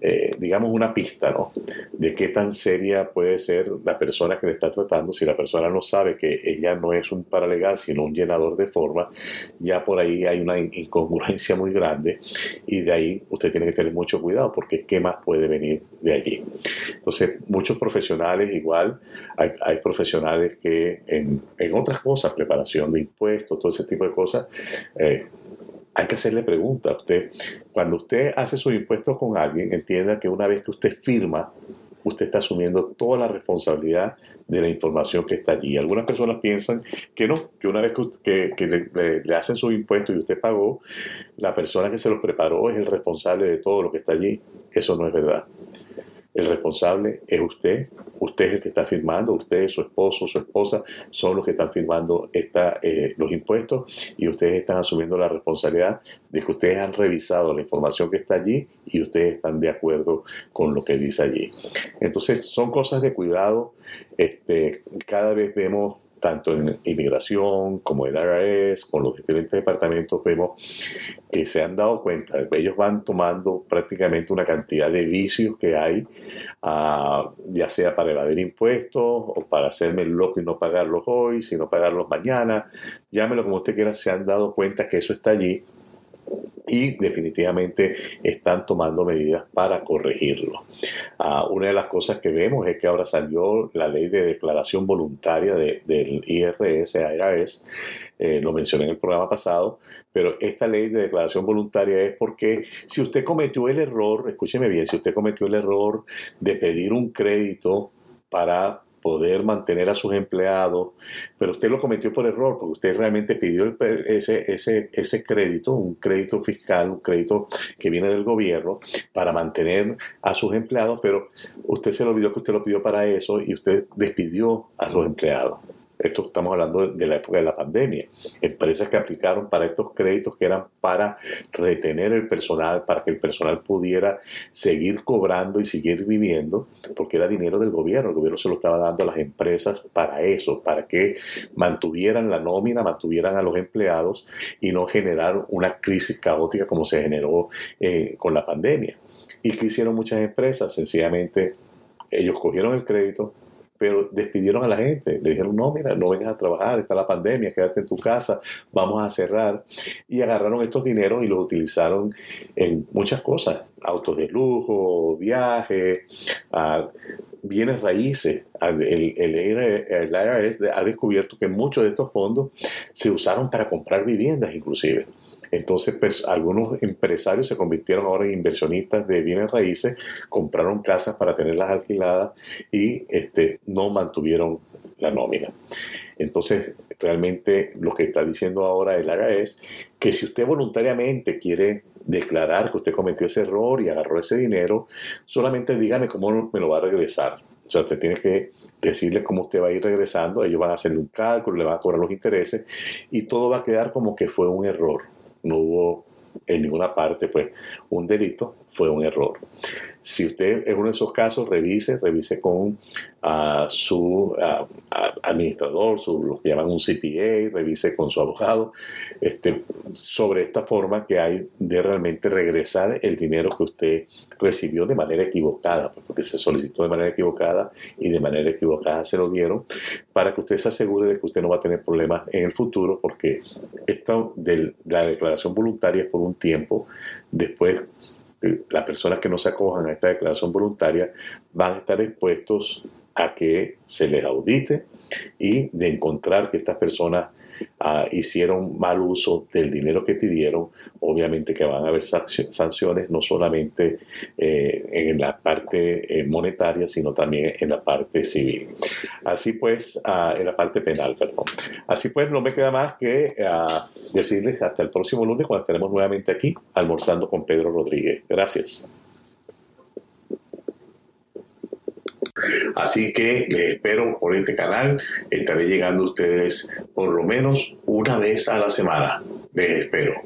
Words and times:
eh, 0.00 0.36
digamos, 0.38 0.70
una 0.70 0.94
pista, 0.94 1.32
¿no? 1.32 1.52
De 1.92 2.14
qué 2.14 2.28
tan 2.28 2.52
seria 2.52 3.10
puede 3.10 3.36
ser 3.38 3.68
la 3.84 3.98
persona 3.98 4.38
que 4.38 4.46
le 4.46 4.52
está 4.52 4.70
tratando. 4.70 5.12
Si 5.12 5.24
la 5.24 5.36
persona 5.36 5.68
no 5.68 5.82
sabe 5.82 6.16
que 6.16 6.40
ella 6.44 6.76
no 6.76 6.92
es 6.92 7.10
un 7.10 7.24
paralegal, 7.24 7.76
sino 7.76 8.04
un 8.04 8.14
llenador 8.14 8.56
de 8.56 8.68
forma, 8.68 9.08
ya 9.58 9.84
por 9.84 9.98
ahí 9.98 10.24
hay 10.24 10.40
una 10.40 10.58
incongruencia 10.58 11.56
muy 11.56 11.72
grande 11.72 12.20
y 12.66 12.82
de 12.82 12.92
ahí 12.92 13.22
usted 13.30 13.50
tiene 13.50 13.66
que 13.66 13.72
tener 13.72 13.92
mucho 13.92 14.22
cuidado 14.22 14.52
porque 14.52 14.84
qué 14.84 15.00
más 15.00 15.16
puede 15.24 15.48
venir 15.48 15.82
de 16.00 16.12
allí. 16.12 16.44
Entonces, 16.94 17.38
muchos 17.48 17.78
profesionales 17.78 18.54
igual, 18.54 19.00
hay, 19.36 19.78
profesionales 19.82 20.56
que 20.56 21.02
en, 21.06 21.42
otras 21.74 22.00
cosas, 22.00 22.32
preparación 22.32 22.92
de 22.92 23.00
impuestos, 23.00 23.58
todo 23.58 23.68
ese 23.68 23.84
tipo 23.84 24.04
de 24.04 24.10
cosas, 24.10 24.46
eh, 24.96 25.26
hay 25.94 26.06
que 26.06 26.14
hacerle 26.14 26.42
preguntas. 26.42 26.96
Usted, 26.96 27.30
cuando 27.72 27.96
usted 27.96 28.32
hace 28.36 28.56
sus 28.56 28.72
impuestos 28.72 29.18
con 29.18 29.36
alguien, 29.36 29.72
entienda 29.72 30.20
que 30.20 30.28
una 30.28 30.46
vez 30.46 30.62
que 30.62 30.70
usted 30.70 30.96
firma, 31.00 31.52
usted 32.04 32.26
está 32.26 32.38
asumiendo 32.38 32.86
toda 32.96 33.18
la 33.18 33.28
responsabilidad 33.28 34.16
de 34.46 34.60
la 34.60 34.68
información 34.68 35.24
que 35.24 35.34
está 35.34 35.52
allí. 35.52 35.76
Algunas 35.76 36.04
personas 36.04 36.36
piensan 36.40 36.82
que 37.14 37.28
no, 37.28 37.34
que 37.58 37.68
una 37.68 37.80
vez 37.80 37.92
que, 38.22 38.54
le, 39.24 39.34
hacen 39.34 39.56
sus 39.56 39.72
impuestos 39.72 40.14
y 40.14 40.20
usted 40.20 40.40
pagó, 40.40 40.80
la 41.36 41.54
persona 41.54 41.90
que 41.90 41.98
se 41.98 42.10
los 42.10 42.20
preparó 42.20 42.70
es 42.70 42.76
el 42.76 42.86
responsable 42.86 43.46
de 43.46 43.58
todo 43.58 43.82
lo 43.82 43.90
que 43.90 43.98
está 43.98 44.12
allí. 44.12 44.40
Eso 44.72 44.96
no 44.96 45.06
es 45.06 45.12
verdad. 45.12 45.44
El 46.40 46.46
responsable 46.46 47.22
es 47.26 47.40
usted, 47.40 47.88
usted 48.20 48.44
es 48.44 48.54
el 48.54 48.62
que 48.62 48.68
está 48.68 48.86
firmando, 48.86 49.32
usted, 49.32 49.66
su 49.66 49.80
esposo, 49.80 50.26
su 50.28 50.38
esposa 50.38 50.84
son 51.10 51.36
los 51.36 51.44
que 51.44 51.50
están 51.50 51.72
firmando 51.72 52.30
esta, 52.32 52.78
eh, 52.80 53.14
los 53.16 53.32
impuestos 53.32 54.14
y 54.16 54.28
ustedes 54.28 54.60
están 54.60 54.78
asumiendo 54.78 55.18
la 55.18 55.28
responsabilidad 55.28 56.00
de 56.30 56.40
que 56.40 56.50
ustedes 56.50 56.78
han 56.78 56.92
revisado 56.92 57.52
la 57.52 57.62
información 57.62 58.08
que 58.08 58.18
está 58.18 58.36
allí 58.36 58.68
y 58.86 59.02
ustedes 59.02 59.34
están 59.34 59.58
de 59.58 59.68
acuerdo 59.68 60.24
con 60.52 60.74
lo 60.74 60.82
que 60.82 60.96
dice 60.96 61.24
allí. 61.24 61.50
Entonces, 62.00 62.44
son 62.44 62.70
cosas 62.70 63.02
de 63.02 63.12
cuidado. 63.14 63.74
Este, 64.16 64.82
cada 65.06 65.34
vez 65.34 65.54
vemos 65.54 65.96
tanto 66.18 66.52
en 66.52 66.78
inmigración 66.84 67.78
como 67.80 68.06
en 68.06 68.16
IRS, 68.16 68.86
con 68.86 69.02
los 69.02 69.16
diferentes 69.16 69.52
departamentos, 69.52 70.22
vemos 70.24 70.50
que 71.30 71.44
se 71.44 71.62
han 71.62 71.76
dado 71.76 72.02
cuenta, 72.02 72.38
ellos 72.52 72.76
van 72.76 73.04
tomando 73.04 73.64
prácticamente 73.68 74.32
una 74.32 74.44
cantidad 74.44 74.90
de 74.90 75.04
vicios 75.04 75.56
que 75.58 75.76
hay, 75.76 76.06
ah, 76.62 77.30
ya 77.46 77.68
sea 77.68 77.94
para 77.94 78.12
evadir 78.12 78.38
impuestos 78.38 79.02
o 79.02 79.46
para 79.48 79.68
hacerme 79.68 80.04
loco 80.04 80.40
y 80.40 80.44
no 80.44 80.58
pagarlos 80.58 81.02
hoy, 81.06 81.42
sino 81.42 81.68
pagarlos 81.68 82.08
mañana, 82.08 82.70
llámelo 83.10 83.44
como 83.44 83.56
usted 83.56 83.74
quiera, 83.74 83.92
se 83.92 84.10
han 84.10 84.26
dado 84.26 84.54
cuenta 84.54 84.88
que 84.88 84.98
eso 84.98 85.12
está 85.12 85.30
allí 85.30 85.64
y 86.68 86.96
definitivamente 86.96 87.94
están 88.22 88.66
tomando 88.66 89.04
medidas 89.04 89.44
para 89.52 89.82
corregirlo. 89.84 90.64
Ah, 91.18 91.46
una 91.48 91.68
de 91.68 91.72
las 91.72 91.86
cosas 91.86 92.18
que 92.18 92.30
vemos 92.30 92.66
es 92.66 92.78
que 92.78 92.86
ahora 92.86 93.04
salió 93.04 93.70
la 93.74 93.88
ley 93.88 94.08
de 94.08 94.22
declaración 94.22 94.86
voluntaria 94.86 95.54
del 95.54 96.22
IRS, 96.26 96.94
IRS, 96.94 97.66
eh, 98.18 98.40
lo 98.40 98.52
mencioné 98.52 98.84
en 98.84 98.90
el 98.90 98.98
programa 98.98 99.28
pasado, 99.28 99.78
pero 100.12 100.36
esta 100.40 100.66
ley 100.66 100.88
de 100.88 101.02
declaración 101.02 101.46
voluntaria 101.46 102.02
es 102.02 102.16
porque 102.16 102.62
si 102.64 103.00
usted 103.00 103.24
cometió 103.24 103.68
el 103.68 103.78
error, 103.78 104.28
escúcheme 104.28 104.68
bien, 104.68 104.86
si 104.86 104.96
usted 104.96 105.14
cometió 105.14 105.46
el 105.46 105.54
error 105.54 106.04
de 106.40 106.56
pedir 106.56 106.92
un 106.92 107.10
crédito 107.10 107.92
para 108.28 108.82
poder 109.00 109.44
mantener 109.44 109.90
a 109.90 109.94
sus 109.94 110.12
empleados, 110.14 110.90
pero 111.38 111.52
usted 111.52 111.70
lo 111.70 111.80
cometió 111.80 112.12
por 112.12 112.26
error, 112.26 112.58
porque 112.58 112.72
usted 112.72 112.96
realmente 112.96 113.36
pidió 113.36 113.76
ese, 114.06 114.50
ese, 114.50 114.90
ese 114.92 115.24
crédito, 115.24 115.72
un 115.72 115.94
crédito 115.94 116.42
fiscal, 116.42 116.90
un 116.90 117.00
crédito 117.00 117.48
que 117.78 117.90
viene 117.90 118.08
del 118.08 118.24
gobierno 118.24 118.80
para 119.12 119.32
mantener 119.32 119.96
a 120.22 120.34
sus 120.34 120.54
empleados, 120.54 121.00
pero 121.02 121.28
usted 121.64 121.92
se 121.92 122.04
le 122.04 122.10
olvidó 122.10 122.32
que 122.32 122.40
usted 122.40 122.52
lo 122.52 122.64
pidió 122.64 122.82
para 122.82 123.06
eso 123.06 123.40
y 123.40 123.54
usted 123.54 123.86
despidió 123.96 124.66
a 124.76 124.88
los 124.88 125.06
empleados 125.06 125.58
esto 125.98 126.26
estamos 126.26 126.52
hablando 126.52 126.88
de 126.88 127.06
la 127.06 127.16
época 127.16 127.38
de 127.38 127.44
la 127.44 127.56
pandemia, 127.56 128.08
empresas 128.40 128.88
que 128.88 128.96
aplicaron 128.96 129.48
para 129.48 129.66
estos 129.66 129.92
créditos 129.94 130.36
que 130.36 130.44
eran 130.44 130.66
para 130.80 131.18
retener 131.52 132.12
el 132.12 132.28
personal, 132.28 132.84
para 132.84 133.02
que 133.02 133.10
el 133.10 133.18
personal 133.18 133.60
pudiera 133.60 134.20
seguir 134.50 135.02
cobrando 135.04 135.60
y 135.60 135.64
seguir 135.64 136.04
viviendo, 136.04 136.68
porque 136.94 137.16
era 137.16 137.26
dinero 137.26 137.58
del 137.58 137.70
gobierno, 137.70 138.10
el 138.10 138.16
gobierno 138.16 138.38
se 138.38 138.48
lo 138.48 138.54
estaba 138.54 138.78
dando 138.78 139.02
a 139.02 139.06
las 139.06 139.18
empresas 139.18 139.84
para 139.92 140.22
eso, 140.22 140.62
para 140.62 140.86
que 140.86 141.16
mantuvieran 141.54 142.30
la 142.30 142.38
nómina, 142.38 142.82
mantuvieran 142.82 143.36
a 143.36 143.42
los 143.42 143.56
empleados 143.56 144.26
y 144.60 144.72
no 144.72 144.86
generar 144.86 145.46
una 145.48 145.78
crisis 145.78 146.20
caótica 146.20 146.66
como 146.66 146.84
se 146.84 147.02
generó 147.02 147.48
eh, 147.80 148.14
con 148.18 148.34
la 148.34 148.46
pandemia. 148.46 148.98
¿Y 149.42 149.52
que 149.52 149.66
hicieron 149.66 149.94
muchas 149.94 150.20
empresas? 150.20 150.72
Sencillamente 150.72 151.54
ellos 152.10 152.38
cogieron 152.40 152.74
el 152.74 152.84
crédito, 152.84 153.34
pero 153.78 154.08
despidieron 154.10 154.64
a 154.64 154.68
la 154.68 154.76
gente. 154.76 155.20
Le 155.22 155.30
dijeron, 155.30 155.54
no, 155.56 155.72
mira, 155.72 155.94
no 155.94 156.10
vengas 156.10 156.34
a 156.34 156.36
trabajar, 156.36 156.78
está 156.78 156.94
la 156.94 157.06
pandemia, 157.06 157.52
quédate 157.54 157.80
en 157.80 157.86
tu 157.86 157.96
casa, 157.96 158.40
vamos 158.72 159.02
a 159.02 159.08
cerrar. 159.08 159.64
Y 160.08 160.20
agarraron 160.20 160.62
estos 160.62 160.84
dineros 160.84 161.22
y 161.24 161.28
los 161.28 161.44
utilizaron 161.44 162.14
en 162.56 162.86
muchas 162.92 163.22
cosas, 163.22 163.62
autos 163.82 164.16
de 164.16 164.28
lujo, 164.28 165.16
viajes, 165.16 166.00
bienes 167.42 167.80
raíces. 167.80 168.44
El, 168.60 168.82
el, 168.82 169.38
el 169.38 170.10
IRS 170.10 170.60
ha 170.74 170.84
descubierto 170.84 171.38
que 171.38 171.48
muchos 171.48 171.84
de 171.84 171.90
estos 171.90 172.12
fondos 172.12 172.50
se 172.92 173.10
usaron 173.10 173.48
para 173.48 173.68
comprar 173.68 174.04
viviendas 174.04 174.54
inclusive. 174.54 175.06
Entonces, 175.50 175.96
pues, 175.98 176.24
algunos 176.24 176.82
empresarios 176.82 177.46
se 177.46 177.56
convirtieron 177.56 178.06
ahora 178.06 178.26
en 178.26 178.32
inversionistas 178.32 179.06
de 179.06 179.22
bienes 179.22 179.50
raíces, 179.50 179.96
compraron 180.28 180.82
casas 180.82 181.16
para 181.16 181.34
tenerlas 181.34 181.70
alquiladas 181.70 182.32
y 182.70 183.04
este, 183.08 183.60
no 183.66 183.90
mantuvieron 183.90 184.60
la 184.98 185.10
nómina. 185.10 185.52
Entonces, 186.18 186.74
realmente 186.98 187.72
lo 187.80 187.94
que 187.94 188.04
está 188.04 188.24
diciendo 188.24 188.64
ahora 188.64 188.96
el 188.96 189.08
ARA 189.08 189.30
es 189.30 189.60
que 189.98 190.12
si 190.12 190.26
usted 190.26 190.46
voluntariamente 190.46 191.38
quiere 191.38 191.84
declarar 192.04 192.70
que 192.70 192.78
usted 192.78 192.92
cometió 192.92 193.26
ese 193.26 193.42
error 193.42 193.80
y 193.82 193.88
agarró 193.88 194.18
ese 194.18 194.36
dinero, 194.36 194.86
solamente 195.24 195.78
dígame 195.78 196.08
cómo 196.08 196.50
me 196.52 196.60
lo 196.60 196.68
va 196.68 196.78
a 196.78 196.80
regresar. 196.80 197.42
O 197.66 197.70
sea, 197.70 197.82
usted 197.82 197.98
tiene 197.98 198.16
que 198.16 198.50
decirle 198.80 199.22
cómo 199.22 199.42
usted 199.42 199.60
va 199.60 199.68
a 199.68 199.72
ir 199.72 199.82
regresando, 199.82 200.42
ellos 200.42 200.58
van 200.58 200.70
a 200.70 200.74
hacerle 200.74 200.98
un 200.98 201.08
cálculo, 201.08 201.58
le 201.58 201.64
van 201.64 201.74
a 201.74 201.80
cobrar 201.80 202.00
los 202.00 202.10
intereses 202.10 202.66
y 203.10 203.22
todo 203.22 203.50
va 203.50 203.58
a 203.58 203.64
quedar 203.64 203.92
como 203.92 204.16
que 204.16 204.28
fue 204.28 204.48
un 204.48 204.64
error 204.64 205.02
no 205.42 205.56
hubo 205.58 206.04
en 206.46 206.62
ninguna 206.62 206.92
parte 206.92 207.28
pues 207.28 207.48
un 207.90 208.06
delito, 208.06 208.56
fue 208.68 208.88
un 208.90 209.04
error. 209.04 209.38
Si 210.00 210.26
usted 210.26 210.66
es 210.66 210.74
uno 210.74 210.84
de 210.84 210.90
esos 210.90 211.12
casos, 211.12 211.48
revise, 211.48 211.98
revise 212.00 212.40
con 212.40 212.78
a 213.22 213.66
su 213.68 214.34
administrador, 215.22 215.98
su, 215.98 216.22
lo 216.22 216.40
que 216.40 216.50
llaman 216.50 216.70
un 216.70 216.78
CPA, 216.78 217.54
revise 217.56 217.96
con 217.96 218.10
su 218.10 218.20
abogado 218.20 218.72
este, 219.20 219.64
sobre 219.92 220.42
esta 220.42 220.64
forma 220.64 221.04
que 221.04 221.18
hay 221.18 221.48
de 221.58 221.82
realmente 221.82 222.28
regresar 222.28 223.00
el 223.02 223.16
dinero 223.16 223.50
que 223.56 223.62
usted 223.64 224.04
recibió 224.38 224.86
de 224.86 224.94
manera 224.94 225.22
equivocada, 225.22 225.92
pues, 225.92 226.06
porque 226.06 226.22
se 226.22 226.38
solicitó 226.38 226.82
de 226.82 226.88
manera 226.88 227.08
equivocada 227.08 227.72
y 227.98 228.10
de 228.10 228.20
manera 228.20 228.50
equivocada 228.50 229.04
se 229.04 229.16
lo 229.16 229.30
dieron, 229.30 229.64
para 230.12 230.34
que 230.34 230.40
usted 230.40 230.56
se 230.56 230.68
asegure 230.68 231.06
de 231.08 231.18
que 231.18 231.26
usted 231.26 231.42
no 231.42 231.48
va 231.48 231.56
a 231.56 231.60
tener 231.60 231.82
problemas 231.82 232.28
en 232.32 232.44
el 232.44 232.52
futuro, 232.52 232.98
porque 233.00 233.40
esta 233.86 234.24
de 234.36 234.74
la 234.84 235.06
declaración 235.06 235.54
voluntaria 235.54 236.02
es 236.02 236.08
por 236.08 236.20
un 236.20 236.34
tiempo, 236.34 236.86
después 237.30 237.86
las 238.70 238.84
personas 238.84 239.18
que 239.18 239.28
no 239.28 239.38
se 239.38 239.48
acojan 239.48 239.86
a 239.86 239.92
esta 239.92 240.08
declaración 240.08 240.52
voluntaria 240.52 241.12
van 241.52 241.74
a 241.74 241.78
estar 241.78 242.00
expuestos 242.00 242.84
a 243.14 243.34
que 243.34 243.78
se 243.84 244.06
les 244.06 244.24
audite 244.24 244.84
y 245.38 245.68
de 245.72 245.88
encontrar 245.88 246.50
que 246.50 246.58
estas 246.58 246.76
personas 246.76 247.30
Ah, 247.80 248.06
hicieron 248.10 248.78
mal 248.78 249.00
uso 249.00 249.46
del 249.52 249.70
dinero 249.70 250.02
que 250.04 250.14
pidieron, 250.14 250.68
obviamente 251.00 251.54
que 251.54 251.64
van 251.64 251.84
a 251.84 251.88
haber 251.88 252.04
sanciones 252.04 253.08
no 253.08 253.20
solamente 253.20 253.98
eh, 254.36 254.88
en 254.90 255.18
la 255.18 255.36
parte 255.36 256.18
eh, 256.18 256.24
monetaria, 256.24 256.88
sino 256.88 257.12
también 257.12 257.54
en 257.58 257.68
la 257.68 257.82
parte 257.82 258.24
civil. 258.24 258.70
Así 259.24 259.52
pues, 259.54 260.00
ah, 260.04 260.34
en 260.36 260.46
la 260.46 260.56
parte 260.56 260.80
penal, 260.80 261.14
perdón. 261.18 261.44
Así 261.86 262.08
pues, 262.08 262.30
no 262.30 262.40
me 262.40 262.52
queda 262.52 262.70
más 262.70 262.94
que 262.94 263.36
ah, 263.46 263.88
decirles 264.12 264.60
hasta 264.60 264.82
el 264.82 264.90
próximo 264.90 265.24
lunes 265.24 265.46
cuando 265.46 265.62
estaremos 265.62 265.90
nuevamente 265.90 266.32
aquí 266.32 266.54
almorzando 266.74 267.28
con 267.30 267.46
Pedro 267.46 267.70
Rodríguez. 267.70 268.24
Gracias. 268.28 268.88
Así 272.74 273.12
que 273.12 273.46
les 273.48 273.74
espero 273.74 274.18
por 274.18 274.34
este 274.34 274.54
canal. 274.54 275.00
Estaré 275.30 275.66
llegando 275.66 276.04
a 276.04 276.06
ustedes 276.06 276.72
por 276.94 277.12
lo 277.12 277.24
menos 277.24 277.74
una 277.86 278.18
vez 278.18 278.48
a 278.48 278.58
la 278.58 278.70
semana. 278.70 279.22
Les 279.52 279.84
espero. 279.84 280.22